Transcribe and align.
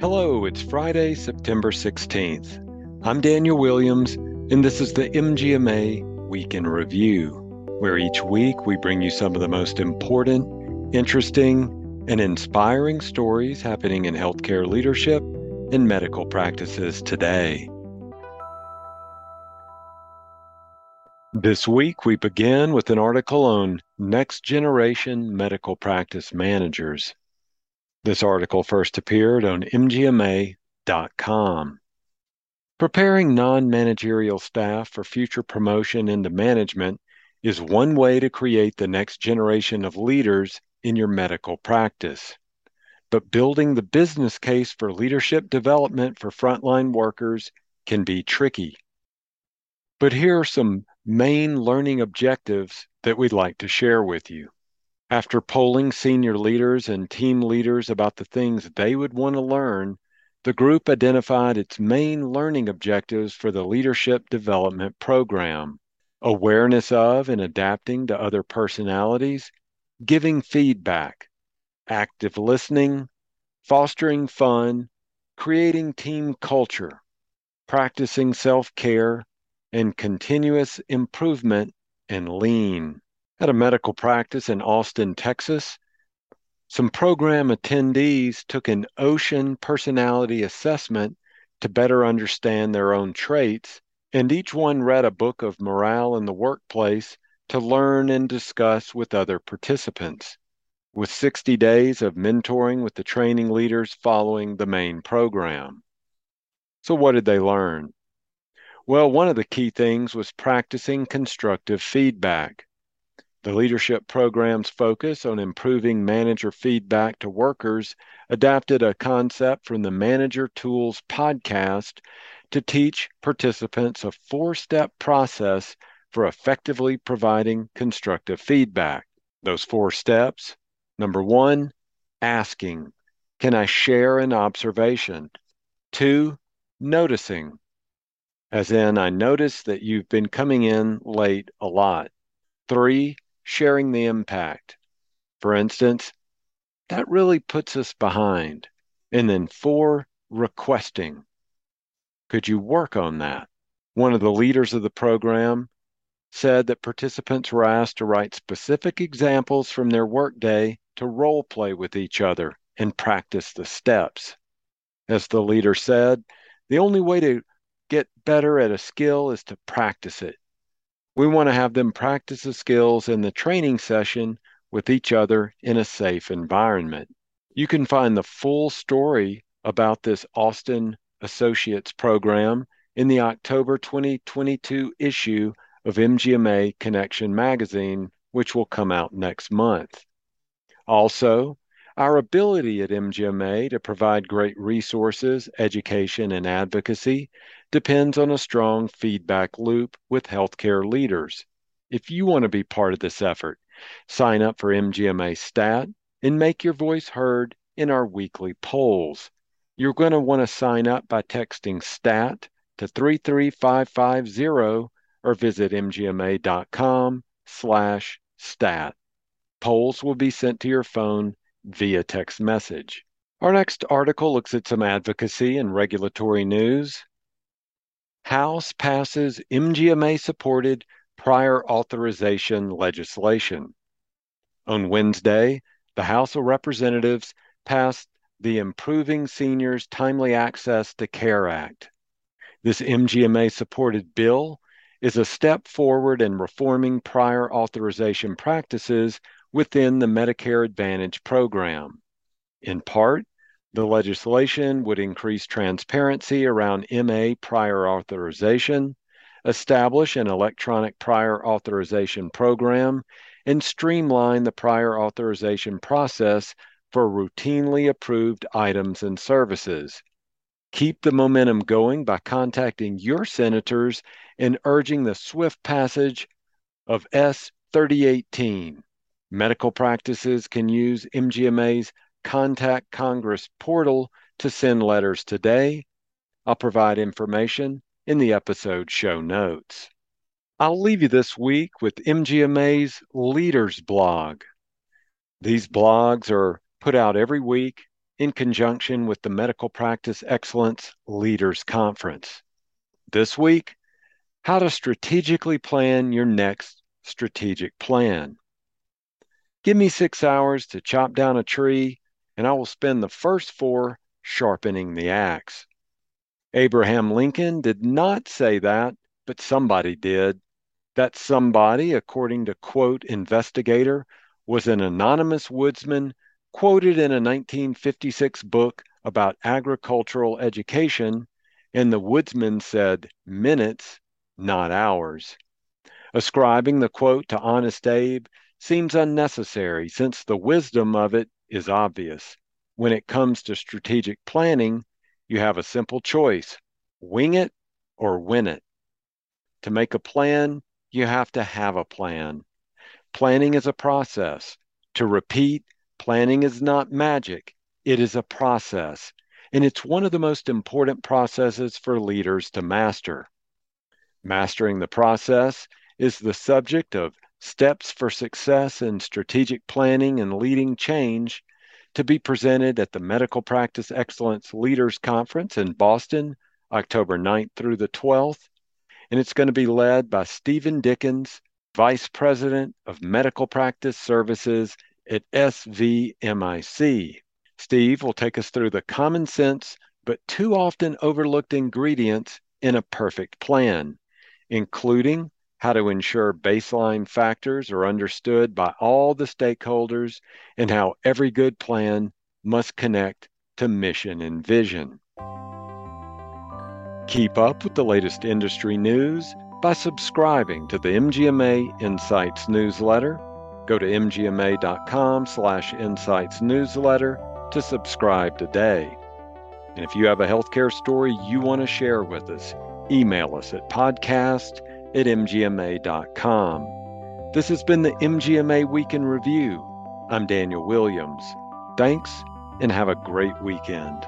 Hello, 0.00 0.46
it's 0.46 0.62
Friday, 0.62 1.14
September 1.14 1.70
16th. 1.70 2.56
I'm 3.02 3.20
Daniel 3.20 3.58
Williams, 3.58 4.14
and 4.14 4.64
this 4.64 4.80
is 4.80 4.94
the 4.94 5.10
MGMA 5.10 6.26
Week 6.26 6.54
in 6.54 6.66
Review, 6.66 7.32
where 7.80 7.98
each 7.98 8.22
week 8.22 8.64
we 8.64 8.78
bring 8.78 9.02
you 9.02 9.10
some 9.10 9.34
of 9.34 9.42
the 9.42 9.48
most 9.48 9.78
important, 9.78 10.94
interesting, 10.94 12.06
and 12.08 12.18
inspiring 12.18 13.02
stories 13.02 13.60
happening 13.60 14.06
in 14.06 14.14
healthcare 14.14 14.66
leadership 14.66 15.22
and 15.70 15.86
medical 15.86 16.24
practices 16.24 17.02
today. 17.02 17.68
This 21.34 21.68
week, 21.68 22.06
we 22.06 22.16
begin 22.16 22.72
with 22.72 22.88
an 22.88 22.98
article 22.98 23.44
on 23.44 23.82
next 23.98 24.44
generation 24.44 25.36
medical 25.36 25.76
practice 25.76 26.32
managers. 26.32 27.14
This 28.02 28.22
article 28.22 28.62
first 28.62 28.96
appeared 28.96 29.44
on 29.44 29.62
MGMA.com. 29.62 30.56
Preparing 32.78 33.34
non 33.34 33.68
managerial 33.68 34.38
staff 34.38 34.88
for 34.88 35.04
future 35.04 35.42
promotion 35.42 36.08
into 36.08 36.30
management 36.30 36.98
is 37.42 37.60
one 37.60 37.94
way 37.94 38.18
to 38.18 38.30
create 38.30 38.76
the 38.76 38.88
next 38.88 39.20
generation 39.20 39.84
of 39.84 39.98
leaders 39.98 40.62
in 40.82 40.96
your 40.96 41.08
medical 41.08 41.58
practice. 41.58 42.38
But 43.10 43.30
building 43.30 43.74
the 43.74 43.82
business 43.82 44.38
case 44.38 44.72
for 44.72 44.90
leadership 44.94 45.50
development 45.50 46.18
for 46.18 46.30
frontline 46.30 46.92
workers 46.92 47.52
can 47.84 48.04
be 48.04 48.22
tricky. 48.22 48.76
But 49.98 50.14
here 50.14 50.38
are 50.38 50.44
some 50.46 50.86
main 51.04 51.60
learning 51.60 52.00
objectives 52.00 52.88
that 53.02 53.18
we'd 53.18 53.34
like 53.34 53.58
to 53.58 53.68
share 53.68 54.02
with 54.02 54.30
you. 54.30 54.48
After 55.12 55.40
polling 55.40 55.90
senior 55.90 56.38
leaders 56.38 56.88
and 56.88 57.10
team 57.10 57.42
leaders 57.42 57.90
about 57.90 58.14
the 58.14 58.24
things 58.24 58.70
they 58.76 58.94
would 58.94 59.12
want 59.12 59.34
to 59.34 59.40
learn, 59.40 59.98
the 60.44 60.52
group 60.52 60.88
identified 60.88 61.58
its 61.58 61.80
main 61.80 62.28
learning 62.28 62.68
objectives 62.68 63.34
for 63.34 63.50
the 63.50 63.64
Leadership 63.64 64.30
Development 64.30 64.96
Program 65.00 65.80
awareness 66.22 66.92
of 66.92 67.28
and 67.28 67.40
adapting 67.40 68.06
to 68.06 68.20
other 68.20 68.44
personalities, 68.44 69.50
giving 70.04 70.42
feedback, 70.42 71.28
active 71.88 72.38
listening, 72.38 73.08
fostering 73.64 74.28
fun, 74.28 74.90
creating 75.36 75.92
team 75.94 76.34
culture, 76.34 77.02
practicing 77.66 78.32
self 78.32 78.72
care, 78.76 79.24
and 79.72 79.96
continuous 79.96 80.78
improvement 80.88 81.74
and 82.08 82.28
lean 82.28 83.02
at 83.40 83.48
a 83.48 83.54
medical 83.54 83.94
practice 83.94 84.50
in 84.50 84.60
Austin, 84.60 85.14
Texas. 85.14 85.78
Some 86.68 86.90
program 86.90 87.48
attendees 87.48 88.44
took 88.46 88.68
an 88.68 88.84
ocean 88.98 89.56
personality 89.56 90.42
assessment 90.42 91.16
to 91.62 91.70
better 91.70 92.04
understand 92.04 92.74
their 92.74 92.92
own 92.92 93.14
traits, 93.14 93.80
and 94.12 94.30
each 94.30 94.52
one 94.52 94.82
read 94.82 95.06
a 95.06 95.10
book 95.10 95.40
of 95.40 95.60
morale 95.60 96.16
in 96.16 96.26
the 96.26 96.34
workplace 96.34 97.16
to 97.48 97.58
learn 97.58 98.10
and 98.10 98.28
discuss 98.28 98.94
with 98.94 99.14
other 99.14 99.38
participants, 99.38 100.36
with 100.92 101.10
60 101.10 101.56
days 101.56 102.02
of 102.02 102.14
mentoring 102.14 102.82
with 102.82 102.94
the 102.94 103.04
training 103.04 103.50
leaders 103.50 103.94
following 103.94 104.56
the 104.56 104.66
main 104.66 105.00
program. 105.00 105.82
So, 106.82 106.94
what 106.94 107.12
did 107.12 107.24
they 107.24 107.38
learn? 107.38 107.94
Well, 108.86 109.10
one 109.10 109.28
of 109.28 109.36
the 109.36 109.44
key 109.44 109.70
things 109.70 110.14
was 110.14 110.30
practicing 110.32 111.06
constructive 111.06 111.80
feedback. 111.80 112.66
The 113.42 113.54
leadership 113.54 114.06
program's 114.06 114.68
focus 114.68 115.24
on 115.24 115.38
improving 115.38 116.04
manager 116.04 116.52
feedback 116.52 117.18
to 117.20 117.30
workers 117.30 117.96
adapted 118.28 118.82
a 118.82 118.92
concept 118.92 119.66
from 119.66 119.80
the 119.80 119.90
Manager 119.90 120.48
Tools 120.48 121.02
podcast 121.08 122.00
to 122.50 122.60
teach 122.60 123.08
participants 123.22 124.04
a 124.04 124.12
four 124.12 124.54
step 124.54 124.92
process 124.98 125.74
for 126.10 126.26
effectively 126.26 126.98
providing 126.98 127.70
constructive 127.74 128.42
feedback. 128.42 129.06
Those 129.42 129.64
four 129.64 129.90
steps 129.90 130.54
number 130.98 131.22
one, 131.22 131.72
asking, 132.20 132.92
Can 133.38 133.54
I 133.54 133.64
share 133.64 134.18
an 134.18 134.34
observation? 134.34 135.30
Two, 135.92 136.38
noticing, 136.78 137.58
as 138.52 138.70
in, 138.70 138.98
I 138.98 139.08
notice 139.08 139.62
that 139.62 139.80
you've 139.80 140.10
been 140.10 140.28
coming 140.28 140.64
in 140.64 141.00
late 141.02 141.50
a 141.58 141.66
lot. 141.66 142.10
Three, 142.68 143.16
sharing 143.42 143.92
the 143.92 144.06
impact. 144.06 144.76
For 145.40 145.54
instance, 145.54 146.12
that 146.88 147.08
really 147.08 147.38
puts 147.38 147.76
us 147.76 147.92
behind. 147.94 148.68
And 149.12 149.28
then 149.28 149.46
four, 149.46 150.06
requesting. 150.28 151.24
Could 152.28 152.46
you 152.46 152.58
work 152.58 152.96
on 152.96 153.18
that? 153.18 153.48
One 153.94 154.12
of 154.12 154.20
the 154.20 154.30
leaders 154.30 154.72
of 154.72 154.82
the 154.82 154.90
program 154.90 155.68
said 156.32 156.68
that 156.68 156.82
participants 156.82 157.52
were 157.52 157.64
asked 157.64 157.98
to 157.98 158.04
write 158.04 158.34
specific 158.34 159.00
examples 159.00 159.70
from 159.70 159.90
their 159.90 160.06
workday 160.06 160.78
to 160.96 161.06
role 161.06 161.42
play 161.42 161.74
with 161.74 161.96
each 161.96 162.20
other 162.20 162.56
and 162.76 162.96
practice 162.96 163.52
the 163.52 163.64
steps. 163.64 164.36
As 165.08 165.26
the 165.26 165.42
leader 165.42 165.74
said, 165.74 166.22
the 166.68 166.78
only 166.78 167.00
way 167.00 167.18
to 167.18 167.42
get 167.88 168.08
better 168.24 168.60
at 168.60 168.70
a 168.70 168.78
skill 168.78 169.32
is 169.32 169.42
to 169.44 169.58
practice 169.66 170.22
it. 170.22 170.36
We 171.20 171.26
want 171.26 171.50
to 171.50 171.52
have 171.52 171.74
them 171.74 171.92
practice 171.92 172.44
the 172.44 172.54
skills 172.54 173.10
in 173.10 173.20
the 173.20 173.30
training 173.30 173.78
session 173.78 174.38
with 174.70 174.88
each 174.88 175.12
other 175.12 175.54
in 175.62 175.76
a 175.76 175.84
safe 175.84 176.30
environment. 176.30 177.14
You 177.54 177.66
can 177.66 177.84
find 177.84 178.16
the 178.16 178.22
full 178.22 178.70
story 178.70 179.44
about 179.62 180.02
this 180.02 180.24
Austin 180.34 180.96
Associates 181.20 181.92
program 181.92 182.64
in 182.96 183.06
the 183.06 183.20
October 183.20 183.76
2022 183.76 184.94
issue 184.98 185.52
of 185.84 185.96
MGMA 185.96 186.78
Connection 186.78 187.34
magazine, 187.34 188.10
which 188.30 188.54
will 188.54 188.64
come 188.64 188.90
out 188.90 189.12
next 189.12 189.52
month. 189.52 190.02
Also, 190.86 191.58
our 192.00 192.16
ability 192.16 192.80
at 192.80 192.88
MGMA 192.88 193.68
to 193.68 193.78
provide 193.78 194.26
great 194.26 194.58
resources, 194.58 195.50
education, 195.58 196.32
and 196.32 196.46
advocacy 196.46 197.28
depends 197.70 198.16
on 198.16 198.30
a 198.30 198.38
strong 198.38 198.88
feedback 198.88 199.58
loop 199.58 199.98
with 200.08 200.24
healthcare 200.24 200.82
leaders. 200.82 201.44
If 201.90 202.10
you 202.10 202.24
want 202.24 202.44
to 202.44 202.48
be 202.48 202.64
part 202.64 202.94
of 202.94 203.00
this 203.00 203.20
effort, 203.20 203.58
sign 204.08 204.40
up 204.40 204.58
for 204.58 204.70
MGMA 204.70 205.36
Stat 205.36 205.90
and 206.22 206.38
make 206.38 206.64
your 206.64 206.72
voice 206.72 207.10
heard 207.10 207.54
in 207.76 207.90
our 207.90 208.06
weekly 208.06 208.54
polls. 208.54 209.30
You're 209.76 209.92
going 209.92 210.12
to 210.12 210.20
want 210.20 210.40
to 210.40 210.46
sign 210.46 210.88
up 210.88 211.06
by 211.06 211.20
texting 211.20 211.82
STAT 211.82 212.48
to 212.78 212.88
33550 212.88 214.88
or 215.22 215.34
visit 215.34 215.72
mgma.com 215.72 217.24
slash 217.44 218.20
stat. 218.38 218.94
Polls 219.60 220.02
will 220.02 220.14
be 220.14 220.30
sent 220.30 220.60
to 220.60 220.68
your 220.68 220.82
phone 220.82 221.36
via 221.64 222.02
text 222.02 222.40
message. 222.40 223.04
Our 223.40 223.52
next 223.52 223.84
article 223.88 224.32
looks 224.32 224.54
at 224.54 224.68
some 224.68 224.82
advocacy 224.82 225.56
and 225.58 225.74
regulatory 225.74 226.44
news. 226.44 227.02
House 228.24 228.72
passes 228.72 229.40
MGMA 229.50 230.20
supported 230.20 230.84
prior 231.16 231.64
authorization 231.64 232.70
legislation. 232.70 233.74
On 234.66 234.88
Wednesday, 234.88 235.62
the 235.96 236.02
House 236.02 236.36
of 236.36 236.44
Representatives 236.44 237.34
passed 237.64 238.08
the 238.40 238.58
Improving 238.58 239.26
Seniors 239.26 239.86
Timely 239.86 240.34
Access 240.34 240.94
to 240.94 241.06
Care 241.06 241.48
Act. 241.48 241.90
This 242.62 242.80
MGMA 242.80 243.50
supported 243.52 244.14
bill 244.14 244.60
is 245.00 245.16
a 245.16 245.24
step 245.24 245.66
forward 245.66 246.20
in 246.20 246.38
reforming 246.38 247.00
prior 247.00 247.52
authorization 247.52 248.36
practices 248.36 249.18
within 249.52 249.98
the 249.98 250.06
Medicare 250.06 250.64
Advantage 250.64 251.22
program. 251.24 252.00
In 252.62 252.80
part, 252.80 253.24
the 253.72 253.86
legislation 253.86 254.84
would 254.84 254.98
increase 254.98 255.46
transparency 255.46 256.46
around 256.46 256.86
MA 256.90 257.34
prior 257.40 257.88
authorization, 257.88 258.96
establish 259.44 260.16
an 260.16 260.26
electronic 260.26 260.98
prior 260.98 261.44
authorization 261.46 262.30
program, 262.30 263.02
and 263.46 263.62
streamline 263.62 264.44
the 264.44 264.52
prior 264.52 264.98
authorization 264.98 265.78
process 265.78 266.54
for 266.92 267.08
routinely 267.08 267.88
approved 267.88 268.44
items 268.52 269.02
and 269.02 269.18
services. 269.18 270.02
Keep 270.72 271.02
the 271.02 271.12
momentum 271.12 271.60
going 271.60 272.04
by 272.04 272.18
contacting 272.18 272.98
your 272.98 273.24
senators 273.24 274.02
and 274.38 274.58
urging 274.64 275.02
the 275.02 275.14
swift 275.14 275.62
passage 275.62 276.28
of 276.86 277.06
S 277.12 277.50
3018. 277.72 278.82
Medical 279.30 279.70
practices 279.70 280.48
can 280.48 280.68
use 280.68 281.06
MGMA's 281.14 281.92
Contact 282.24 282.90
Congress 282.90 283.48
portal 283.58 284.10
to 284.40 284.50
send 284.50 284.82
letters 284.82 285.24
today. 285.24 285.84
I'll 286.44 286.56
provide 286.56 286.98
information 286.98 287.82
in 288.06 288.18
the 288.18 288.32
episode 288.32 288.90
show 288.90 289.20
notes. 289.20 289.88
I'll 290.58 290.80
leave 290.82 291.02
you 291.02 291.08
this 291.08 291.38
week 291.38 291.80
with 291.80 291.94
MGMA's 291.94 293.00
Leaders 293.14 293.80
blog. 293.80 294.42
These 295.40 295.68
blogs 295.68 296.30
are 296.30 296.60
put 296.80 296.94
out 296.94 297.16
every 297.16 297.40
week 297.40 297.84
in 298.18 298.32
conjunction 298.32 299.06
with 299.06 299.22
the 299.22 299.30
Medical 299.30 299.70
Practice 299.70 300.24
Excellence 300.26 300.92
Leaders 301.06 301.62
Conference. 301.62 302.42
This 303.12 303.38
week, 303.38 303.76
how 304.42 304.58
to 304.58 304.70
strategically 304.70 305.58
plan 305.58 306.12
your 306.12 306.26
next 306.26 306.82
strategic 307.04 307.78
plan. 307.78 308.36
Give 309.62 309.76
me 309.76 309.90
six 309.90 310.24
hours 310.24 310.66
to 310.68 310.80
chop 310.80 311.12
down 311.12 311.36
a 311.36 311.42
tree, 311.42 312.00
and 312.34 312.46
I 312.46 312.52
will 312.52 312.64
spend 312.64 313.02
the 313.02 313.10
first 313.10 313.52
four 313.52 313.98
sharpening 314.22 314.94
the 314.94 315.10
axe. 315.10 315.66
Abraham 316.54 317.10
Lincoln 317.10 317.60
did 317.60 317.84
not 317.84 318.26
say 318.26 318.58
that, 318.60 318.94
but 319.26 319.38
somebody 319.38 319.96
did. 319.96 320.40
That 320.96 321.14
somebody, 321.14 321.92
according 321.92 322.46
to 322.46 322.54
quote 322.54 323.04
investigator, 323.04 324.06
was 324.46 324.66
an 324.66 324.80
anonymous 324.80 325.50
woodsman 325.50 326.14
quoted 326.52 326.98
in 326.98 327.12
a 327.12 327.20
1956 327.20 328.42
book 328.42 328.82
about 329.04 329.36
agricultural 329.44 330.38
education, 330.38 331.28
and 331.74 331.92
the 331.92 332.00
woodsman 332.00 332.60
said 332.60 333.10
minutes, 333.26 334.00
not 334.38 334.72
hours. 334.72 335.36
Ascribing 336.14 336.80
the 336.80 336.88
quote 336.88 337.28
to 337.28 337.38
Honest 337.38 337.86
Abe 337.86 338.26
seems 338.60 338.94
unnecessary 338.94 339.88
since 339.88 340.22
the 340.22 340.36
wisdom 340.36 340.94
of 340.94 341.14
it 341.14 341.30
is 341.48 341.68
obvious. 341.68 342.36
When 342.76 342.92
it 342.92 343.06
comes 343.06 343.42
to 343.44 343.56
strategic 343.56 344.18
planning, 344.26 344.84
you 345.28 345.40
have 345.40 345.56
a 345.56 345.62
simple 345.62 346.00
choice 346.00 346.58
wing 347.00 347.34
it 347.34 347.52
or 347.96 348.20
win 348.20 348.46
it. 348.46 348.62
To 349.62 349.70
make 349.70 349.94
a 349.94 349.98
plan, 349.98 350.62
you 350.90 351.06
have 351.06 351.32
to 351.32 351.42
have 351.42 351.76
a 351.76 351.84
plan. 351.84 352.42
Planning 353.14 353.54
is 353.54 353.66
a 353.66 353.72
process. 353.72 354.58
To 354.94 355.06
repeat, 355.06 355.64
planning 355.98 356.42
is 356.42 356.60
not 356.60 356.92
magic, 356.92 357.54
it 357.84 357.98
is 357.98 358.14
a 358.14 358.22
process. 358.22 359.12
And 359.52 359.64
it's 359.64 359.84
one 359.84 360.04
of 360.04 360.12
the 360.12 360.18
most 360.18 360.50
important 360.50 361.02
processes 361.02 361.78
for 361.78 361.98
leaders 361.98 362.50
to 362.50 362.62
master. 362.62 363.30
Mastering 364.22 364.80
the 364.80 364.88
process 364.88 365.66
is 365.98 366.18
the 366.18 366.34
subject 366.34 366.94
of 366.94 367.14
Steps 367.40 367.90
for 367.90 368.10
Success 368.10 368.82
in 368.82 369.00
Strategic 369.00 369.66
Planning 369.66 370.20
and 370.20 370.34
Leading 370.34 370.76
Change 370.76 371.42
to 371.94 372.04
be 372.04 372.18
presented 372.18 372.78
at 372.78 372.92
the 372.92 373.00
Medical 373.00 373.42
Practice 373.42 373.90
Excellence 373.90 374.54
Leaders 374.54 374.98
Conference 374.98 375.58
in 375.58 375.72
Boston, 375.72 376.36
October 376.70 377.18
9th 377.18 377.50
through 377.56 377.76
the 377.76 377.88
12th. 377.88 378.48
And 379.10 379.18
it's 379.18 379.32
going 379.32 379.48
to 379.48 379.52
be 379.52 379.66
led 379.66 380.08
by 380.10 380.24
Stephen 380.24 380.80
Dickens, 380.80 381.40
Vice 381.74 382.08
President 382.08 382.76
of 382.86 383.02
Medical 383.02 383.46
Practice 383.46 383.96
Services 383.96 384.76
at 385.08 385.22
SVMIC. 385.32 387.16
Steve 387.58 388.02
will 388.02 388.12
take 388.12 388.38
us 388.38 388.50
through 388.50 388.70
the 388.70 388.82
common 388.82 389.26
sense 389.26 389.76
but 390.04 390.20
too 390.26 390.54
often 390.54 390.96
overlooked 391.02 391.52
ingredients 391.52 392.40
in 392.62 392.74
a 392.74 392.82
perfect 392.82 393.38
plan, 393.40 393.98
including 394.48 395.30
how 395.60 395.74
to 395.74 395.90
ensure 395.90 396.32
baseline 396.32 397.06
factors 397.06 397.70
are 397.70 397.86
understood 397.86 398.54
by 398.54 398.72
all 398.80 399.14
the 399.14 399.26
stakeholders, 399.26 400.20
and 400.56 400.70
how 400.70 400.94
every 401.04 401.30
good 401.30 401.58
plan 401.58 402.10
must 402.42 402.74
connect 402.76 403.28
to 403.58 403.68
mission 403.68 404.22
and 404.22 404.44
vision. 404.44 404.98
Keep 407.06 407.36
up 407.36 407.62
with 407.62 407.74
the 407.74 407.84
latest 407.84 408.24
industry 408.24 408.78
news 408.78 409.34
by 409.60 409.74
subscribing 409.74 410.66
to 410.68 410.78
the 410.78 410.88
MGMA 410.88 411.82
Insights 411.82 412.48
newsletter. 412.48 413.20
Go 413.66 413.78
to 413.78 413.86
mgma.com 413.86 415.26
slash 415.26 415.74
insights 415.74 416.40
newsletter 416.40 417.20
to 417.52 417.60
subscribe 417.60 418.38
today. 418.38 418.96
And 419.76 419.84
if 419.84 419.94
you 419.94 420.06
have 420.06 420.20
a 420.20 420.26
healthcare 420.26 420.72
story 420.72 421.16
you 421.26 421.40
want 421.40 421.60
to 421.60 421.66
share 421.66 422.02
with 422.02 422.30
us, 422.30 422.54
email 422.90 423.34
us 423.34 423.52
at 423.52 423.68
podcast 423.68 424.60
at 424.94 425.06
mgma.com. 425.06 426.66
This 427.32 427.48
has 427.48 427.62
been 427.62 427.82
the 427.82 427.92
MGMA 427.92 428.68
Week 428.68 428.92
in 428.92 429.04
Review. 429.04 429.64
I'm 430.10 430.26
Daniel 430.26 430.66
Williams. 430.66 431.22
Thanks 431.76 432.24
and 432.60 432.72
have 432.72 432.88
a 432.88 432.94
great 432.94 433.40
weekend. 433.42 434.06